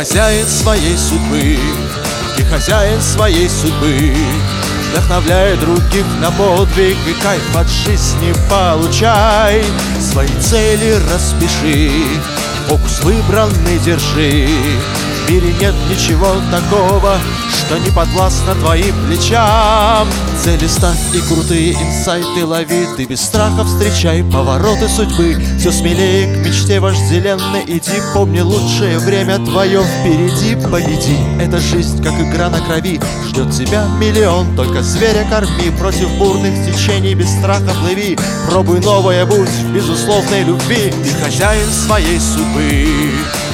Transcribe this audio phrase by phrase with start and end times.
[0.00, 1.58] хозяин своей судьбы,
[2.34, 4.14] ты хозяин своей судьбы
[4.90, 9.62] Вдохновляй других на подвиг и кайф от жизни получай.
[10.00, 11.92] Свои цели распиши,
[12.66, 14.48] фокус выбранный держи.
[15.26, 17.18] В мире нет ничего такого,
[17.70, 20.08] что не подвластно твоим плечам.
[20.42, 22.84] Цели ставь и крутые инсайты лови.
[22.96, 25.40] Ты без страха встречай повороты судьбы.
[25.56, 28.02] Все смелее к мечте вожделенной иди.
[28.12, 30.56] Помни, лучшее время твое впереди.
[30.68, 35.70] Победи, эта жизнь как игра на крови Ждет тебя миллион, только зверя корми.
[35.78, 38.18] Против бурных течений без страха плыви.
[38.48, 40.92] Пробуй новое, будь безусловной любви.
[41.04, 43.12] Ты хозяин своей судьбы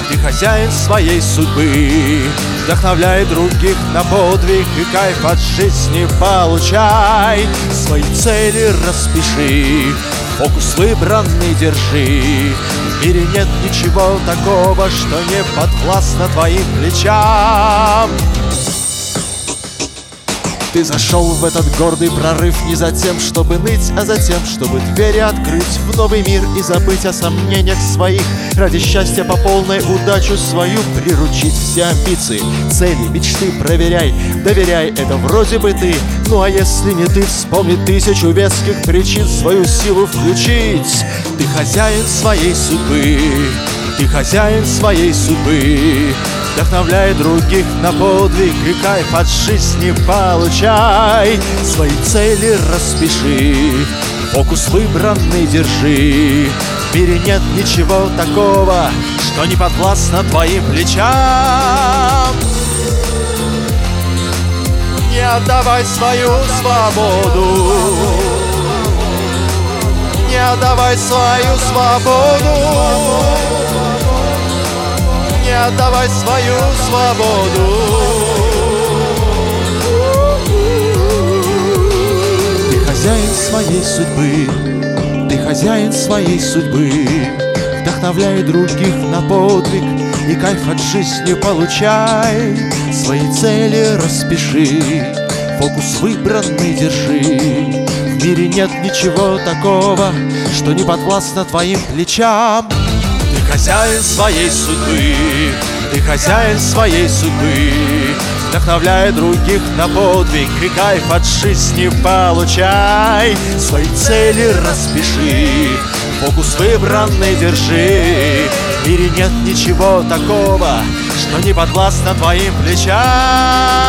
[0.09, 2.23] ты хозяин своей судьбы
[2.65, 7.46] Вдохновляй других на подвиг И кайф от жизни получай.
[7.73, 9.95] Свои цели распиши
[10.38, 12.52] Фокус выбранный держи.
[13.01, 18.10] В мире нет ничего такого Что не подвластно твоим плечам
[20.77, 24.79] ты зашел в этот гордый прорыв не за тем, чтобы ныть, а за тем, чтобы
[24.95, 28.21] двери открыть в новый мир и забыть о сомнениях своих.
[28.57, 34.13] Ради счастья по полной удачу свою приручить все амбиции, цели, мечты проверяй,
[34.45, 35.95] доверяй, это вроде бы ты.
[36.27, 41.07] Ну а если не ты, вспомни тысячу веских причин свою силу включить.
[41.38, 43.18] Ты хозяин своей судьбы,
[43.96, 46.13] ты хозяин своей судьбы.
[46.57, 51.38] Вдохновляй других на подвиг и кайф от жизни получай.
[51.62, 53.87] Свои цели распиши,
[54.32, 56.49] фокус выбранный держи.
[56.90, 58.88] В мире нет ничего такого,
[59.21, 62.34] что не подвластно твоим плечам.
[65.10, 67.75] Не отдавай свою свободу.
[70.31, 73.46] Не отдавай свою свободу
[75.56, 76.54] отдавай свою
[76.87, 77.66] свободу.
[82.71, 87.09] Ты хозяин своей судьбы, ты хозяин своей судьбы.
[87.81, 89.84] Вдохновляй других на подвиг
[90.28, 92.56] и кайф от жизни получай.
[92.93, 95.15] Свои цели распиши,
[95.59, 97.87] фокус выбранный держи.
[98.19, 100.12] В мире нет ничего такого,
[100.56, 102.69] что не подвластно твоим плечам
[103.56, 105.15] хозяин своей судьбы,
[105.91, 107.72] ты хозяин своей судьбы,
[108.50, 113.34] Вдохновляя других на подвиг и кайф от жизни получай.
[113.59, 115.71] Свои цели распиши,
[116.21, 118.49] фокус выбранный держи.
[118.83, 120.83] В мире нет ничего такого,
[121.19, 123.86] что не подвластно твоим плечам.